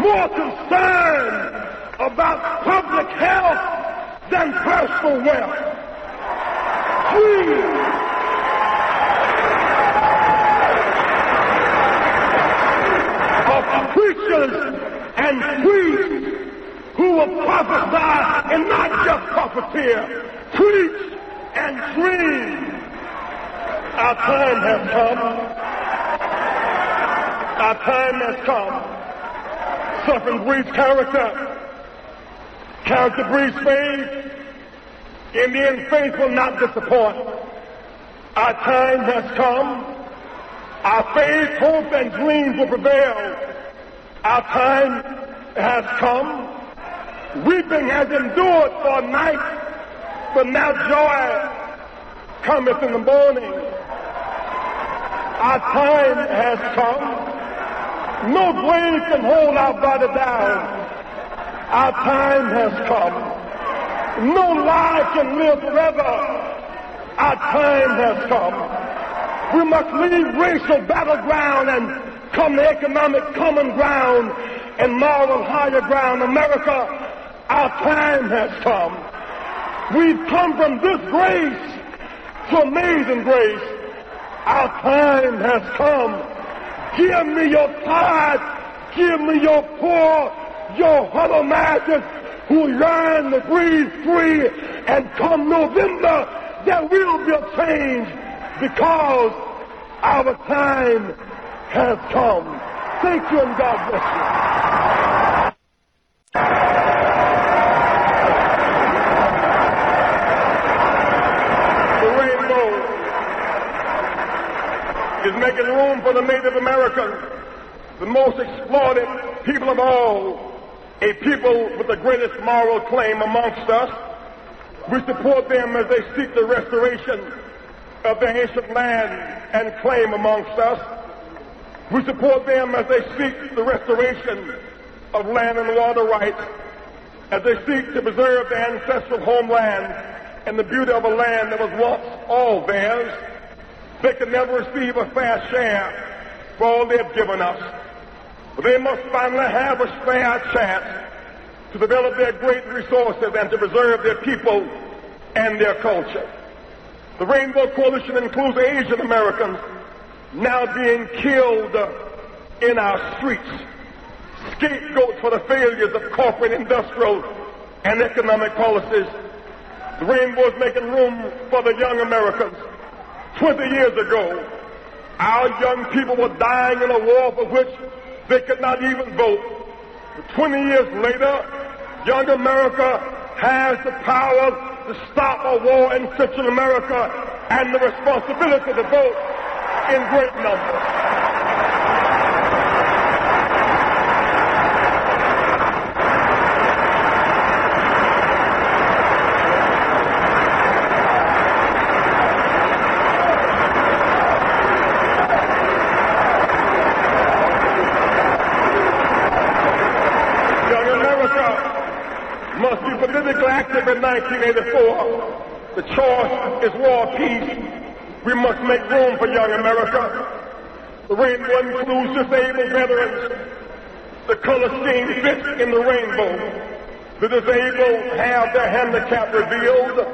[0.00, 1.63] more concerned
[1.98, 5.58] about public health than personal wealth.
[7.14, 7.74] Dream
[13.46, 14.54] of preachers
[15.16, 16.14] and priests
[16.96, 21.18] who will prophesy and not just profiteer, preach
[21.54, 22.74] and dream.
[23.96, 25.18] Our time has come.
[27.62, 28.94] Our time has come.
[30.06, 31.53] Suffering breeds character.
[32.84, 34.32] Character breeds faith.
[35.34, 37.16] In the end, faith will not disappoint.
[38.36, 39.84] Our time has come.
[40.84, 43.36] Our faith, hope, and dreams will prevail.
[44.22, 45.02] Our time
[45.56, 46.50] has come.
[47.46, 51.64] Weeping has endured for a night, but now joy
[52.42, 53.52] cometh in the morning.
[55.40, 57.24] Our time has come.
[58.32, 60.73] No grave can hold our body down.
[61.70, 63.14] Our time has come.
[64.34, 66.12] No lie can live forever.
[67.18, 69.58] Our time has come.
[69.58, 74.32] We must leave racial battleground and come to economic common ground
[74.78, 76.22] and moral higher ground.
[76.22, 77.04] America
[77.48, 78.94] our time has come.
[79.94, 81.72] We've come from this grace
[82.50, 83.62] to amazing grace.
[84.46, 86.12] Our time has come.
[86.96, 88.40] Give me your tithe.
[88.96, 90.32] Give me your poor,
[90.76, 92.02] your huddle masters
[92.48, 94.48] who learn to breathe free.
[94.86, 96.26] And come November,
[96.66, 98.08] there will be a change
[98.60, 99.32] because
[100.02, 101.14] our time
[101.70, 102.60] has come.
[103.02, 104.44] Thank you and God bless you.
[112.00, 112.66] The rainbow
[115.24, 117.14] is making room for the Native Americans,
[118.00, 119.08] the most exploited
[119.44, 120.53] people of all,
[121.00, 123.90] a people with the greatest moral claim amongst us.
[124.90, 127.32] We support them as they seek the restoration
[128.04, 129.12] of their ancient land
[129.52, 130.80] and claim amongst us.
[131.90, 134.56] We support them as they seek the restoration
[135.12, 136.42] of land and water rights,
[137.30, 139.92] as they seek to preserve their ancestral homeland
[140.46, 143.12] and the beauty of a land that was once all theirs
[144.04, 147.83] they can never receive a fair share for all they've given us.
[148.62, 151.10] They must finally have a fair chance
[151.72, 154.62] to develop their great resources and to preserve their people
[155.34, 156.28] and their culture.
[157.18, 159.58] The Rainbow Coalition includes Asian Americans
[160.34, 161.74] now being killed
[162.62, 163.62] in our streets,
[164.56, 167.24] scapegoats for the failures of corporate, industrial,
[167.84, 169.06] and economic policies.
[170.00, 172.56] The Rainbow is making room for the young Americans
[173.38, 174.48] 20 years ago,
[175.18, 177.68] our young people were dying in a war for which
[178.28, 179.40] they could not even vote.
[180.34, 181.34] 20 years later,
[182.06, 182.98] young America
[183.36, 184.50] has the power
[184.86, 189.16] to stop a war in Central America and the responsibility to vote
[189.90, 191.04] in great numbers.
[213.74, 215.80] active in 1984.
[215.80, 216.36] The choice
[216.68, 217.56] is war peace.
[218.26, 220.28] We must make room for young America.
[221.08, 223.32] The rainbow includes disabled veterans.
[224.28, 226.36] The color scheme fits in the rainbow.
[227.20, 230.06] The disabled have their handicap revealed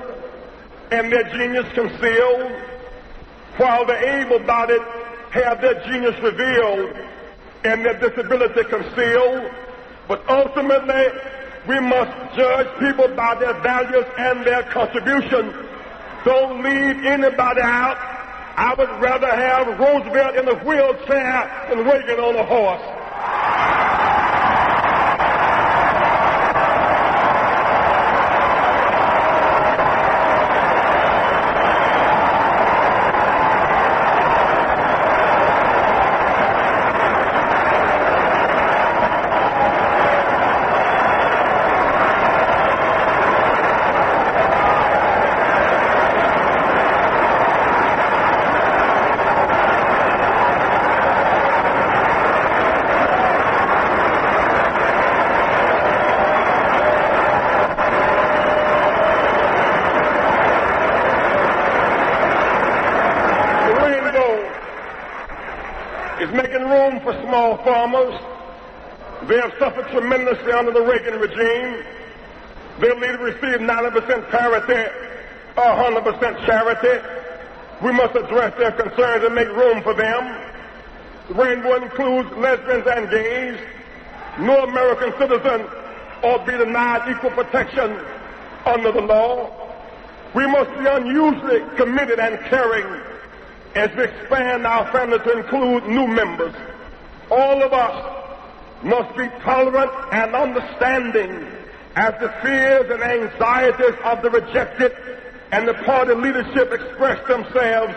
[0.93, 2.53] and their genius concealed,
[3.57, 4.83] while the able-bodied
[5.33, 6.95] have their genius revealed
[7.65, 9.51] and their disability concealed.
[10.07, 11.07] But ultimately,
[11.69, 15.55] we must judge people by their values and their contributions.
[16.25, 17.97] Don't leave anybody out.
[18.57, 22.83] I would rather have Roosevelt in a wheelchair than Reagan on a horse.
[63.67, 64.33] The rainbow
[66.21, 68.21] is making room for small farmers.
[69.29, 71.85] They have suffered tremendously under the Reagan regime.
[72.81, 74.91] Their leader received 90% parity,
[75.57, 77.09] 100% charity.
[77.83, 80.51] We must address their concerns and make room for them.
[81.29, 83.59] The rainbow includes lesbians and gays.
[84.41, 85.67] No American citizen
[86.23, 87.99] ought to be denied equal protection
[88.67, 89.51] under the law.
[90.35, 92.87] We must be unusually committed and caring
[93.75, 96.55] as we expand our family to include new members.
[97.31, 98.21] All of us
[98.83, 101.47] must be tolerant and understanding
[101.97, 104.93] as the fears and anxieties of the rejected
[105.53, 107.95] and the party leadership express themselves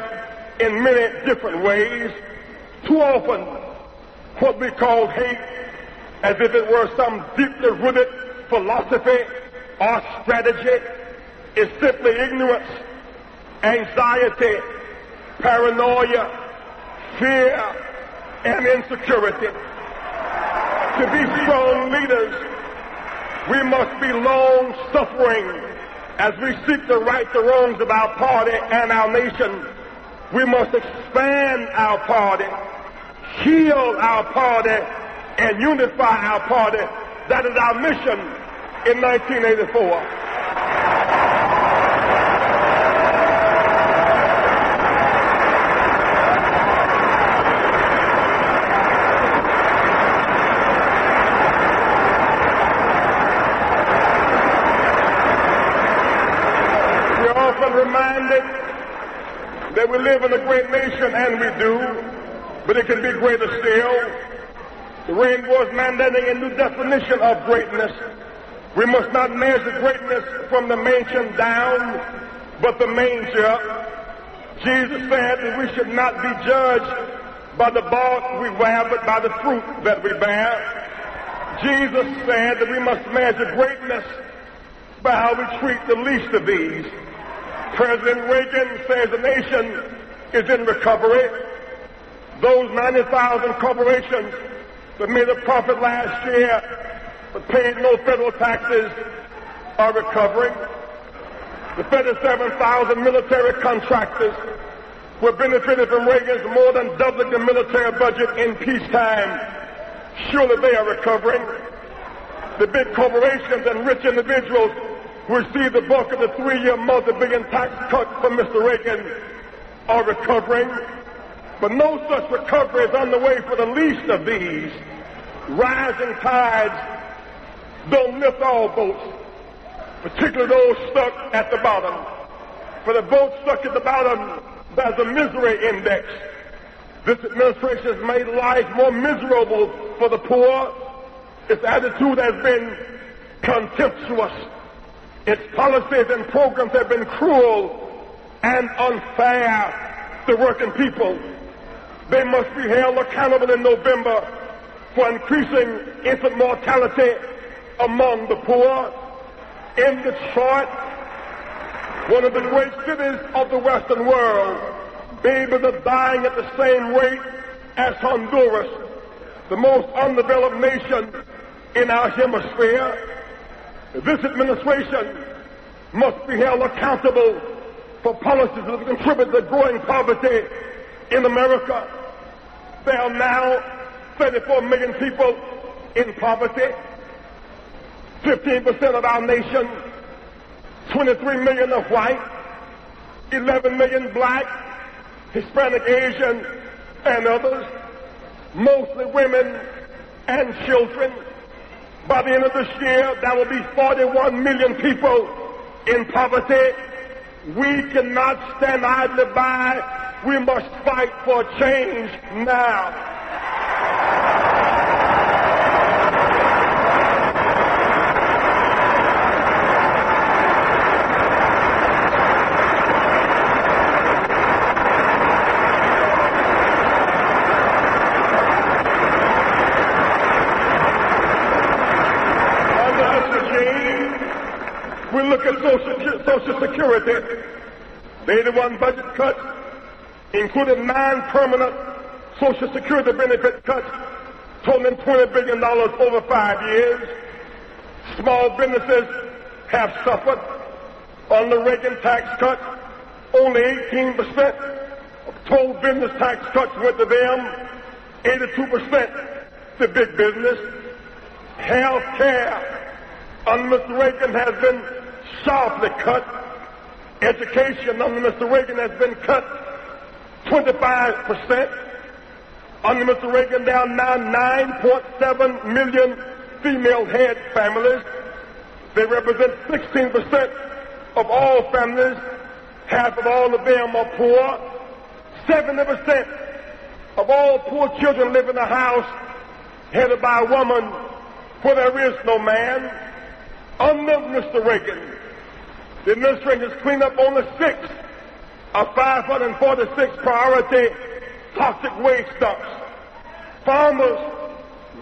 [0.59, 2.11] in many different ways.
[2.85, 3.41] Too often,
[4.39, 5.37] what we call hate
[6.23, 8.07] as if it were some deeply rooted
[8.49, 9.23] philosophy
[9.79, 10.85] or strategy
[11.55, 12.69] is simply ignorance,
[13.63, 14.57] anxiety,
[15.39, 16.49] paranoia,
[17.19, 17.92] fear,
[18.45, 19.47] and insecurity.
[19.47, 22.35] To be strong leaders,
[23.49, 25.47] we must be long suffering
[26.17, 29.65] as we seek to right the wrongs of our party and our nation.
[30.33, 32.45] We must expand our party,
[33.43, 34.69] heal our party,
[35.37, 36.85] and unify our party.
[37.29, 38.19] That is our mission
[38.85, 40.33] in 1984.
[57.19, 58.43] We are often reminded
[59.75, 61.77] that we live in a great nation, and we do,
[62.65, 63.93] but it can be greater still.
[65.05, 67.91] The rainbow is mandating a new definition of greatness.
[68.75, 73.53] We must not measure greatness from the mansion down, but the manger.
[74.65, 79.19] Jesus said that we should not be judged by the bark we wear, but by
[79.19, 80.89] the fruit that we bear.
[81.61, 84.05] Jesus said that we must measure greatness
[85.03, 87.12] by how we treat the least of these.
[87.75, 89.83] President Reagan says the nation
[90.33, 91.29] is in recovery.
[92.41, 94.33] Those 90,000 corporations
[94.99, 96.61] that made a profit last year
[97.33, 98.91] but paid no federal taxes
[99.79, 100.53] are recovering.
[101.77, 104.35] The 37,000 military contractors
[105.19, 109.39] who have benefited from Reagan's more than doubling the military budget in peacetime.
[110.29, 111.41] Surely they are recovering.
[112.59, 114.71] The big corporations and rich individuals
[115.29, 118.63] received the bulk of the three-year multi-billion tax cut from Mr.
[118.63, 119.09] Reagan
[119.87, 120.69] are recovering.
[121.61, 124.71] But no such recovery is underway for the least of these.
[125.49, 126.99] Rising tides
[127.89, 129.01] don't lift all boats,
[130.01, 132.05] particularly those stuck at the bottom.
[132.83, 134.41] For the boats stuck at the bottom,
[134.75, 136.07] there's a misery index.
[137.05, 140.73] This administration has made life more miserable for the poor.
[141.49, 142.77] Its attitude has been
[143.41, 144.33] contemptuous.
[145.25, 147.79] Its policies and programs have been cruel
[148.43, 151.17] and unfair to working people.
[152.09, 154.27] They must be held accountable in November
[154.95, 157.13] for increasing infant mortality
[157.79, 158.93] among the poor.
[159.77, 160.67] In Detroit,
[162.09, 164.59] one of the great cities of the Western world,
[165.23, 167.21] babies are dying at the same rate
[167.77, 168.69] as Honduras,
[169.49, 171.13] the most undeveloped nation
[171.75, 173.22] in our hemisphere.
[173.93, 175.23] This administration
[175.93, 177.39] must be held accountable
[178.01, 180.47] for policies that contribute to growing poverty
[181.11, 181.87] in America.
[182.85, 183.63] There are now
[184.17, 185.37] 34 million people
[185.95, 186.73] in poverty.
[188.23, 189.69] 15% of our nation,
[190.91, 192.19] 23 million are white,
[193.31, 194.45] 11 million black,
[195.33, 196.45] Hispanic, Asian,
[197.05, 197.65] and others,
[198.55, 199.59] mostly women
[200.27, 201.11] and children.
[202.07, 205.29] By the end of this year, there will be 41 million people
[205.87, 206.75] in poverty.
[207.55, 212.11] We cannot stand idly by we must fight for change
[212.45, 213.13] now.
[235.13, 236.59] we look at Social,
[236.93, 237.43] Social Security,
[238.25, 239.39] the 81 budget cuts
[240.33, 241.73] included nine permanent
[242.39, 243.87] Social Security benefit cuts
[244.63, 247.09] totaling $20 billion over five years.
[248.17, 249.07] Small businesses
[249.69, 250.39] have suffered
[251.31, 252.59] on the Reagan tax cut.
[253.33, 254.17] Only 18%
[255.27, 257.39] of total business tax cuts went to them,
[258.23, 260.59] 82% to big business.
[261.57, 262.93] Health care
[263.47, 263.99] under Mr.
[263.99, 265.03] Reagan has been
[265.43, 266.42] sharply cut.
[267.23, 268.51] Education under Mr.
[268.51, 269.45] Reagan has been cut
[270.45, 271.79] 25%.
[272.83, 273.33] Under Mr.
[273.33, 276.21] Reagan, there are now 9.7 million
[276.61, 278.03] female head families.
[278.93, 280.51] They represent 16%
[281.15, 282.17] of all families.
[282.87, 284.59] Half of all of them are poor.
[285.47, 286.27] 70%
[287.15, 289.07] of all poor children live in a house
[289.93, 290.83] headed by a woman
[291.61, 292.91] where there is no man.
[293.79, 294.65] Under Mr.
[294.65, 295.12] Reagan,
[296.05, 297.79] the administration has cleaned up only six
[298.73, 300.93] of 546 priority
[301.55, 302.65] toxic waste dumps.
[303.65, 304.19] Farmers'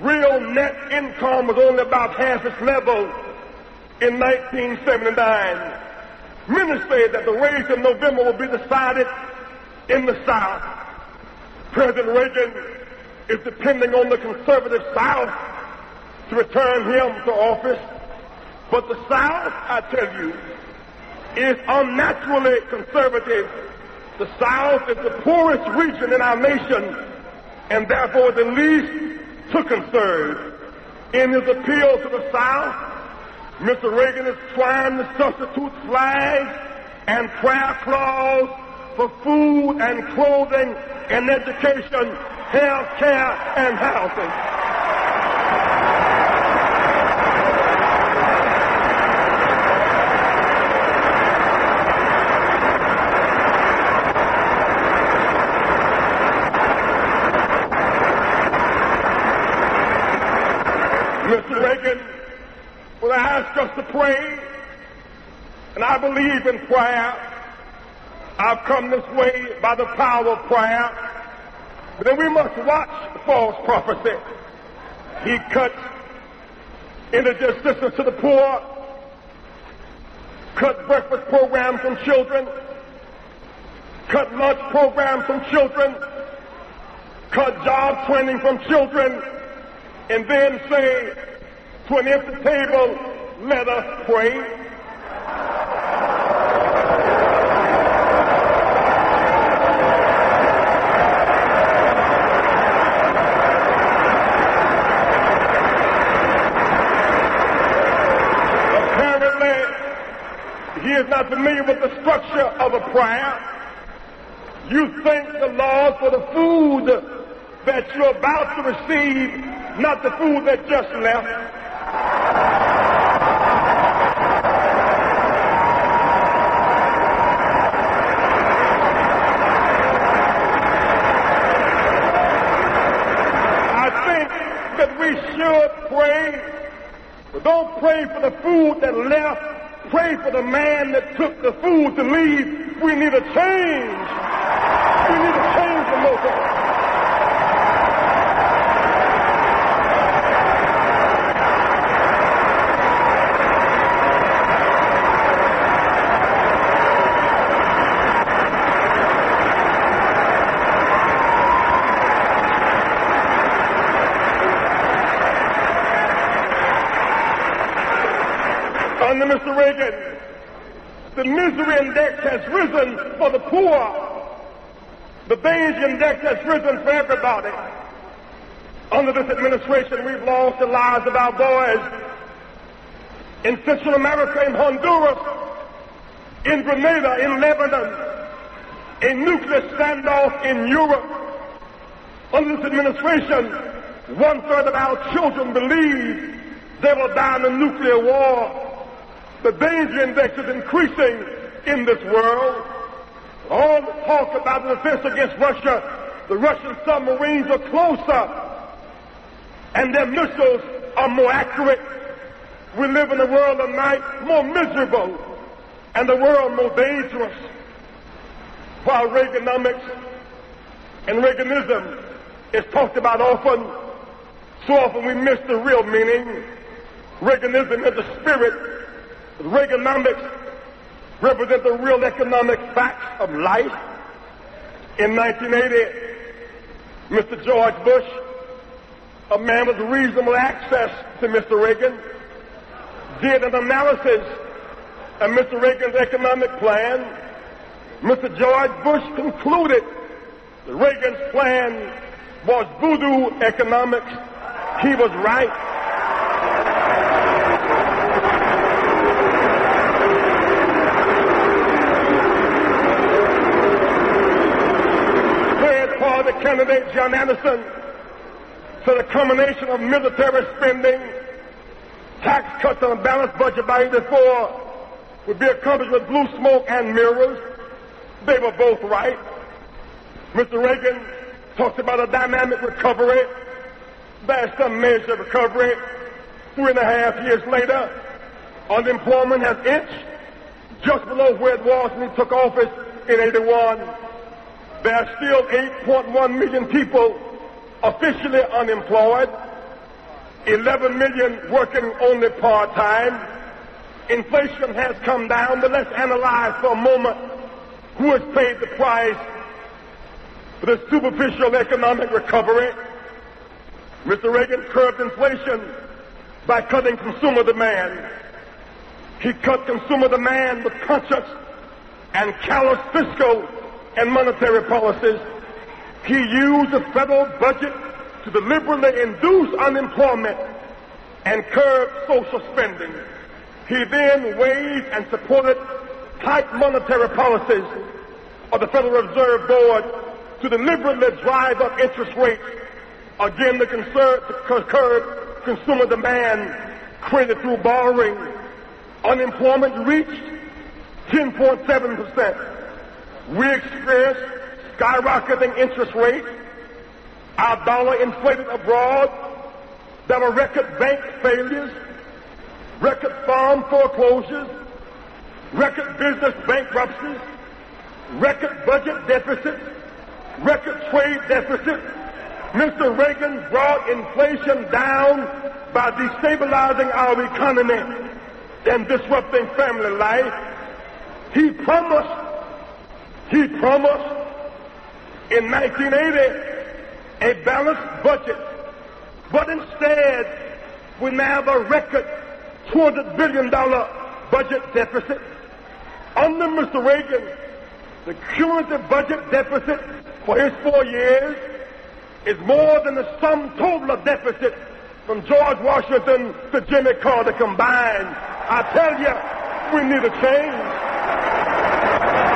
[0.01, 3.05] real net income was only about half its level
[4.01, 5.79] in 1979.
[6.47, 9.07] Many say that the race in November will be decided
[9.89, 10.61] in the South.
[11.71, 12.53] President Reagan
[13.29, 15.31] is depending on the conservative South
[16.29, 17.79] to return him to office.
[18.69, 20.33] But the South, I tell you,
[21.37, 23.49] is unnaturally conservative.
[24.19, 26.95] The South is the poorest region in our nation
[27.69, 29.21] and therefore the least
[29.51, 30.59] to conserve.
[31.13, 32.75] In his appeal to the South,
[33.59, 33.91] Mr.
[33.95, 36.69] Reagan is trying to substitute flags
[37.07, 38.49] and prayer clause
[38.95, 40.75] for food and clothing
[41.09, 42.15] and education,
[42.51, 44.61] health care and housing.
[61.31, 61.63] Mr.
[61.63, 62.05] Reagan
[63.01, 64.37] will ask us to pray,
[65.75, 67.27] and I believe in prayer.
[68.37, 70.89] I've come this way by the power of prayer.
[71.97, 72.89] But then we must watch
[73.25, 74.17] false prophecy.
[75.23, 75.77] He cuts
[77.13, 78.61] energy assistance to the poor,
[80.55, 82.47] cut breakfast programs from children,
[84.07, 85.95] cut lunch programs from children,
[87.29, 89.21] cut job training from children,
[90.09, 91.13] and then say
[91.87, 92.97] to an empty table,
[93.43, 94.57] let us pray.
[108.91, 109.57] Apparently,
[110.81, 113.37] he is not familiar with the structure of a prayer.
[114.69, 116.87] You think the laws for the food
[117.65, 119.29] that you're about to receive
[119.79, 121.27] not the food that just left.
[133.77, 134.29] I think
[134.77, 136.23] that we should pray,
[137.31, 139.50] but don't pray for the food that left.
[139.91, 142.81] Pray for the man that took the food to leave.
[142.81, 144.07] We need a change.
[145.09, 146.31] We need a change local.
[146.31, 146.50] under
[169.41, 169.57] Mr.
[169.57, 170.17] Reagan,
[171.15, 174.37] the misery index has risen for the poor.
[175.29, 177.49] The danger index has risen for everybody.
[178.91, 182.03] Under this administration, we've lost the lives of our boys
[183.45, 185.17] in Central America, in Honduras,
[186.45, 187.95] in Grenada, in Lebanon,
[189.01, 191.05] a nuclear standoff in Europe.
[192.31, 193.45] Under this administration,
[194.19, 196.39] one third of our children believe
[196.81, 198.60] they will die in a nuclear war.
[199.43, 201.25] The danger index is increasing
[201.65, 202.65] in this world.
[203.49, 205.81] All the talk about the defense against Russia,
[206.29, 208.51] the Russian submarines are closer
[209.73, 210.61] and their missiles
[210.95, 211.79] are more accurate.
[212.77, 215.17] We live in a world of night more miserable
[215.95, 217.35] and the world more dangerous.
[218.83, 219.95] While Reaganomics
[221.07, 222.03] and Reaganism
[222.53, 223.65] is talked about often,
[224.67, 226.43] so often we miss the real meaning.
[227.19, 228.80] Reaganism is the spirit.
[229.43, 230.31] Reaganomics
[231.21, 233.73] represent the real economic facts of life.
[234.99, 236.11] In 1980,
[237.09, 237.43] Mr.
[237.43, 238.05] George Bush,
[239.31, 241.61] a man with reasonable access to Mr.
[241.61, 241.97] Reagan,
[243.21, 244.25] did an analysis
[245.19, 245.61] of Mr.
[245.61, 247.17] Reagan's economic plan.
[248.01, 248.35] Mr.
[248.37, 249.83] George Bush concluded
[250.65, 251.93] that Reagan's plan
[252.45, 254.11] was voodoo economics.
[254.81, 255.71] He was right.
[266.23, 267.63] the candidate, John Anderson,
[268.85, 270.99] to the combination of military spending,
[272.21, 274.61] tax cuts on a balanced budget by 84
[275.27, 277.39] would be accomplished with blue smoke and mirrors.
[278.25, 279.17] They were both right.
[280.33, 280.63] Mr.
[280.63, 281.05] Reagan
[281.57, 283.21] talks about a dynamic recovery.
[284.25, 285.73] There's some measure of recovery.
[286.55, 287.89] Three and a half years later,
[288.69, 290.05] unemployment has inched
[290.83, 292.69] just below where it was when he took office
[293.07, 293.79] in 81
[294.83, 295.43] there are still
[295.85, 297.19] 8.1 million people
[297.83, 299.29] officially unemployed,
[300.45, 303.27] 11 million working only part-time.
[304.09, 307.17] Inflation has come down, but let's analyze for a moment
[307.97, 309.17] who has paid the price
[310.59, 312.71] for the superficial economic recovery.
[314.05, 314.33] Mr.
[314.33, 315.61] Reagan curbed inflation
[316.47, 318.09] by cutting consumer demand.
[319.21, 321.29] He cut consumer demand with conscious
[322.13, 323.47] and callous fiscal
[323.97, 325.19] and monetary policies,
[326.05, 327.73] he used the federal budget
[328.23, 330.37] to deliberately induce unemployment
[331.25, 332.93] and curb social spending.
[333.67, 335.57] He then waived and supported
[336.21, 337.63] tight monetary policies
[338.51, 339.83] of the Federal Reserve Board
[340.41, 342.43] to deliberately drive up interest rates,
[343.19, 346.53] again to, to curb consumer demand
[347.01, 348.15] created through borrowing.
[349.03, 350.21] Unemployment reached
[351.09, 351.65] 10.7
[351.95, 352.50] percent.
[353.31, 354.21] We experienced
[354.77, 356.27] skyrocketing interest rates,
[357.37, 359.09] our dollar inflated abroad,
[360.07, 361.71] there were record bank failures,
[362.81, 364.49] record farm foreclosures,
[365.53, 367.21] record business bankruptcies,
[368.15, 369.63] record budget deficits,
[370.39, 371.83] record trade deficits.
[372.51, 372.97] Mr.
[372.97, 375.23] Reagan brought inflation down
[375.73, 378.09] by destabilizing our economy
[378.69, 380.33] and disrupting family life.
[381.33, 382.30] He promised
[383.31, 384.11] he promised
[385.31, 386.51] in 1980
[387.21, 388.37] a balanced budget,
[389.31, 390.25] but instead
[391.01, 392.05] we now have a record
[392.67, 395.21] $200 billion budget deficit.
[396.17, 396.85] Under Mr.
[396.85, 397.25] Reagan,
[398.05, 399.79] the cumulative budget deficit
[400.25, 401.37] for his four years
[402.25, 404.53] is more than the sum total of deficit
[405.05, 408.13] from George Washington to Jimmy Carter combined.
[408.49, 409.13] I tell you,
[409.73, 412.31] we need a change.